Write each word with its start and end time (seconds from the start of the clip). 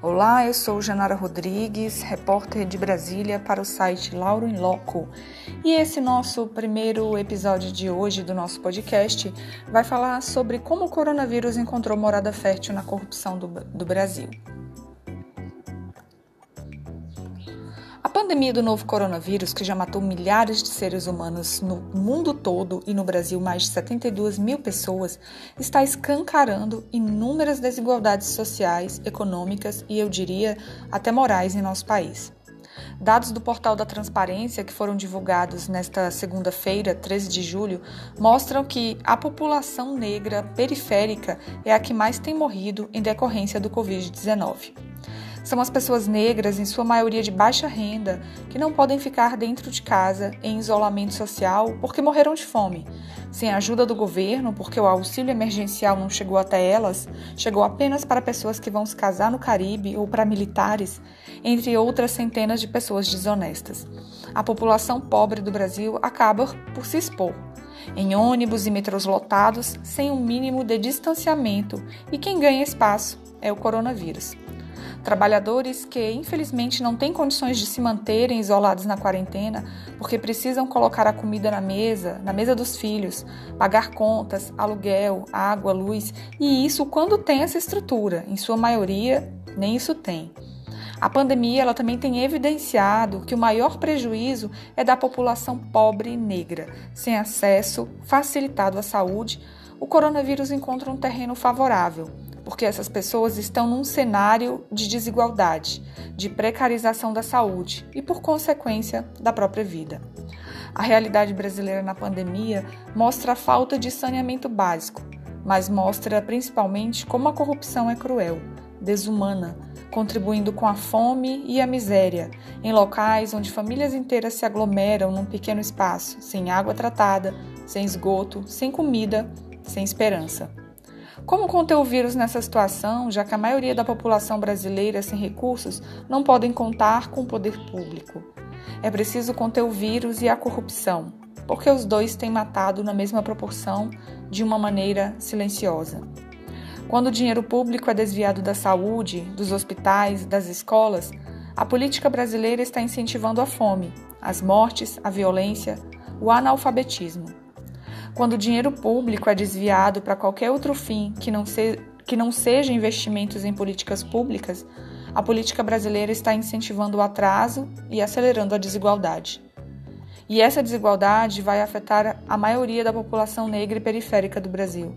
Olá, 0.00 0.46
eu 0.46 0.54
sou 0.54 0.80
Janara 0.80 1.16
Rodrigues, 1.16 2.02
repórter 2.02 2.64
de 2.64 2.78
Brasília 2.78 3.40
para 3.40 3.60
o 3.60 3.64
site 3.64 4.14
Lauro 4.14 4.46
em 4.46 4.56
Loco. 4.56 5.08
E 5.64 5.74
esse 5.74 6.00
nosso 6.00 6.46
primeiro 6.46 7.18
episódio 7.18 7.72
de 7.72 7.90
hoje 7.90 8.22
do 8.22 8.32
nosso 8.32 8.60
podcast 8.60 9.34
vai 9.68 9.82
falar 9.82 10.22
sobre 10.22 10.60
como 10.60 10.84
o 10.84 10.88
coronavírus 10.88 11.56
encontrou 11.56 11.98
morada 11.98 12.32
fértil 12.32 12.74
na 12.74 12.82
corrupção 12.84 13.36
do, 13.36 13.48
do 13.48 13.84
Brasil. 13.84 14.30
Pandemia 18.20 18.52
do 18.52 18.64
novo 18.64 18.84
coronavírus, 18.84 19.54
que 19.54 19.62
já 19.62 19.76
matou 19.76 20.02
milhares 20.02 20.60
de 20.60 20.70
seres 20.70 21.06
humanos 21.06 21.60
no 21.60 21.76
mundo 21.76 22.34
todo 22.34 22.82
e 22.84 22.92
no 22.92 23.04
Brasil 23.04 23.40
mais 23.40 23.62
de 23.62 23.68
72 23.68 24.40
mil 24.40 24.58
pessoas, 24.58 25.20
está 25.56 25.84
escancarando 25.84 26.84
inúmeras 26.92 27.60
desigualdades 27.60 28.26
sociais, 28.26 29.00
econômicas 29.04 29.84
e, 29.88 30.00
eu 30.00 30.08
diria, 30.08 30.58
até 30.90 31.12
morais 31.12 31.54
em 31.54 31.62
nosso 31.62 31.86
país. 31.86 32.32
Dados 33.00 33.30
do 33.30 33.40
Portal 33.40 33.76
da 33.76 33.86
Transparência, 33.86 34.64
que 34.64 34.72
foram 34.72 34.96
divulgados 34.96 35.68
nesta 35.68 36.10
segunda-feira, 36.10 36.96
13 36.96 37.28
de 37.28 37.42
julho, 37.44 37.80
mostram 38.18 38.64
que 38.64 38.98
a 39.04 39.16
população 39.16 39.96
negra 39.96 40.42
periférica 40.56 41.38
é 41.64 41.72
a 41.72 41.78
que 41.78 41.94
mais 41.94 42.18
tem 42.18 42.34
morrido 42.34 42.90
em 42.92 43.00
decorrência 43.00 43.60
do 43.60 43.70
Covid-19. 43.70 44.87
São 45.48 45.62
as 45.62 45.70
pessoas 45.70 46.06
negras, 46.06 46.58
em 46.58 46.66
sua 46.66 46.84
maioria 46.84 47.22
de 47.22 47.30
baixa 47.30 47.66
renda, 47.66 48.20
que 48.50 48.58
não 48.58 48.70
podem 48.70 48.98
ficar 48.98 49.34
dentro 49.34 49.70
de 49.70 49.80
casa 49.80 50.30
em 50.42 50.58
isolamento 50.58 51.14
social 51.14 51.74
porque 51.80 52.02
morreram 52.02 52.34
de 52.34 52.44
fome. 52.44 52.86
Sem 53.32 53.50
a 53.50 53.56
ajuda 53.56 53.86
do 53.86 53.94
governo, 53.94 54.52
porque 54.52 54.78
o 54.78 54.86
auxílio 54.86 55.30
emergencial 55.30 55.96
não 55.96 56.10
chegou 56.10 56.36
até 56.36 56.62
elas, 56.62 57.08
chegou 57.34 57.64
apenas 57.64 58.04
para 58.04 58.20
pessoas 58.20 58.60
que 58.60 58.68
vão 58.68 58.84
se 58.84 58.94
casar 58.94 59.30
no 59.30 59.38
Caribe 59.38 59.96
ou 59.96 60.06
para 60.06 60.26
militares, 60.26 61.00
entre 61.42 61.74
outras 61.78 62.10
centenas 62.10 62.60
de 62.60 62.68
pessoas 62.68 63.08
desonestas. 63.08 63.86
A 64.34 64.44
população 64.44 65.00
pobre 65.00 65.40
do 65.40 65.50
Brasil 65.50 65.98
acaba 66.02 66.44
por 66.74 66.84
se 66.84 66.98
expor 66.98 67.32
em 67.96 68.14
ônibus 68.14 68.66
e 68.66 68.70
metrôs 68.70 69.06
lotados, 69.06 69.78
sem 69.82 70.10
um 70.10 70.22
mínimo 70.22 70.62
de 70.62 70.76
distanciamento, 70.76 71.82
e 72.12 72.18
quem 72.18 72.38
ganha 72.38 72.62
espaço 72.62 73.18
é 73.40 73.50
o 73.50 73.56
coronavírus. 73.56 74.36
Trabalhadores 75.02 75.84
que, 75.84 76.10
infelizmente, 76.10 76.82
não 76.82 76.96
têm 76.96 77.12
condições 77.12 77.58
de 77.58 77.66
se 77.66 77.80
manterem 77.80 78.40
isolados 78.40 78.84
na 78.84 78.96
quarentena 78.96 79.64
porque 79.96 80.18
precisam 80.18 80.66
colocar 80.66 81.06
a 81.06 81.12
comida 81.12 81.50
na 81.50 81.60
mesa, 81.60 82.20
na 82.24 82.32
mesa 82.32 82.54
dos 82.54 82.76
filhos, 82.76 83.24
pagar 83.58 83.90
contas, 83.90 84.52
aluguel, 84.58 85.24
água, 85.32 85.72
luz, 85.72 86.12
e 86.38 86.66
isso 86.66 86.84
quando 86.86 87.16
tem 87.16 87.42
essa 87.42 87.58
estrutura. 87.58 88.24
Em 88.28 88.36
sua 88.36 88.56
maioria, 88.56 89.32
nem 89.56 89.76
isso 89.76 89.94
tem. 89.94 90.32
A 91.00 91.08
pandemia 91.08 91.62
ela 91.62 91.74
também 91.74 91.96
tem 91.96 92.24
evidenciado 92.24 93.20
que 93.20 93.34
o 93.34 93.38
maior 93.38 93.78
prejuízo 93.78 94.50
é 94.76 94.82
da 94.82 94.96
população 94.96 95.56
pobre 95.56 96.10
e 96.10 96.16
negra, 96.16 96.66
sem 96.92 97.16
acesso 97.16 97.88
facilitado 98.02 98.78
à 98.78 98.82
saúde. 98.82 99.40
O 99.78 99.86
coronavírus 99.86 100.50
encontra 100.50 100.90
um 100.90 100.96
terreno 100.96 101.36
favorável 101.36 102.10
porque 102.48 102.64
essas 102.64 102.88
pessoas 102.88 103.36
estão 103.36 103.68
num 103.68 103.84
cenário 103.84 104.64
de 104.72 104.88
desigualdade, 104.88 105.82
de 106.16 106.30
precarização 106.30 107.12
da 107.12 107.22
saúde 107.22 107.86
e, 107.94 108.00
por 108.00 108.22
consequência, 108.22 109.06
da 109.20 109.34
própria 109.34 109.62
vida. 109.62 110.00
A 110.74 110.82
realidade 110.82 111.34
brasileira 111.34 111.82
na 111.82 111.94
pandemia 111.94 112.64
mostra 112.96 113.32
a 113.32 113.36
falta 113.36 113.78
de 113.78 113.90
saneamento 113.90 114.48
básico, 114.48 115.02
mas 115.44 115.68
mostra 115.68 116.22
principalmente 116.22 117.04
como 117.04 117.28
a 117.28 117.34
corrupção 117.34 117.90
é 117.90 117.94
cruel, 117.94 118.38
desumana, 118.80 119.54
contribuindo 119.90 120.50
com 120.50 120.66
a 120.66 120.74
fome 120.74 121.44
e 121.46 121.60
a 121.60 121.66
miséria, 121.66 122.30
em 122.64 122.72
locais 122.72 123.34
onde 123.34 123.52
famílias 123.52 123.92
inteiras 123.92 124.32
se 124.32 124.46
aglomeram 124.46 125.12
num 125.12 125.26
pequeno 125.26 125.60
espaço, 125.60 126.16
sem 126.22 126.50
água 126.50 126.72
tratada, 126.72 127.34
sem 127.66 127.84
esgoto, 127.84 128.42
sem 128.46 128.70
comida, 128.70 129.30
sem 129.64 129.84
esperança. 129.84 130.50
Como 131.26 131.46
conter 131.46 131.74
o 131.74 131.84
vírus 131.84 132.14
nessa 132.14 132.40
situação, 132.40 133.10
já 133.10 133.24
que 133.24 133.34
a 133.34 133.38
maioria 133.38 133.74
da 133.74 133.84
população 133.84 134.40
brasileira 134.40 135.02
sem 135.02 135.18
recursos 135.18 135.82
não 136.08 136.22
podem 136.22 136.52
contar 136.52 137.08
com 137.08 137.22
o 137.22 137.26
poder 137.26 137.58
público? 137.70 138.22
É 138.82 138.90
preciso 138.90 139.34
conter 139.34 139.62
o 139.62 139.70
vírus 139.70 140.22
e 140.22 140.28
a 140.28 140.36
corrupção, 140.36 141.12
porque 141.46 141.68
os 141.68 141.84
dois 141.84 142.16
têm 142.16 142.30
matado 142.30 142.82
na 142.82 142.94
mesma 142.94 143.22
proporção 143.22 143.90
de 144.30 144.42
uma 144.42 144.58
maneira 144.58 145.14
silenciosa. 145.18 146.00
Quando 146.88 147.08
o 147.08 147.12
dinheiro 147.12 147.42
público 147.42 147.90
é 147.90 147.94
desviado 147.94 148.40
da 148.40 148.54
saúde, 148.54 149.20
dos 149.36 149.52
hospitais, 149.52 150.24
das 150.24 150.46
escolas, 150.46 151.10
a 151.54 151.66
política 151.66 152.08
brasileira 152.08 152.62
está 152.62 152.80
incentivando 152.80 153.40
a 153.40 153.46
fome, 153.46 153.92
as 154.22 154.40
mortes, 154.40 154.98
a 155.04 155.10
violência, 155.10 155.78
o 156.20 156.30
analfabetismo. 156.30 157.26
Quando 158.18 158.32
o 158.32 158.38
dinheiro 158.38 158.72
público 158.72 159.30
é 159.30 159.34
desviado 159.34 160.02
para 160.02 160.16
qualquer 160.16 160.50
outro 160.50 160.74
fim 160.74 161.14
que 161.20 161.30
não, 161.30 161.46
se, 161.46 161.78
que 162.04 162.16
não 162.16 162.32
seja 162.32 162.72
investimentos 162.72 163.44
em 163.44 163.54
políticas 163.54 164.02
públicas, 164.02 164.66
a 165.14 165.22
política 165.22 165.62
brasileira 165.62 166.10
está 166.10 166.34
incentivando 166.34 166.98
o 166.98 167.00
atraso 167.00 167.68
e 167.88 168.02
acelerando 168.02 168.56
a 168.56 168.58
desigualdade. 168.58 169.40
E 170.28 170.40
essa 170.40 170.64
desigualdade 170.64 171.40
vai 171.40 171.62
afetar 171.62 172.20
a 172.28 172.36
maioria 172.36 172.82
da 172.82 172.92
população 172.92 173.46
negra 173.46 173.78
e 173.78 173.80
periférica 173.80 174.40
do 174.40 174.48
Brasil. 174.48 174.92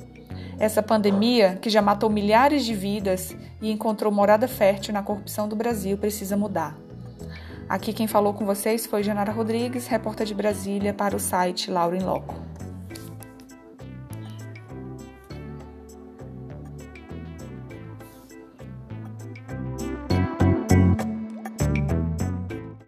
Essa 0.58 0.82
pandemia, 0.82 1.60
que 1.62 1.70
já 1.70 1.80
matou 1.80 2.10
milhares 2.10 2.66
de 2.66 2.74
vidas 2.74 3.38
e 3.62 3.70
encontrou 3.72 4.12
morada 4.12 4.48
fértil 4.48 4.96
na 4.96 5.04
corrupção 5.04 5.48
do 5.48 5.56
Brasil, 5.56 5.96
precisa 5.96 6.36
mudar. 6.36 6.76
Aqui 7.70 7.94
quem 7.94 8.08
falou 8.08 8.34
com 8.34 8.48
vocês 8.48 8.88
foi 8.88 9.04
Janara 9.04 9.32
Rodrigues, 9.32 9.86
repórter 9.86 10.26
de 10.26 10.34
Brasília 10.34 10.92
para 10.92 11.16
o 11.16 11.20
site 11.20 11.70
Laura 11.70 11.96
em 11.96 12.02
Loco. 12.02 12.51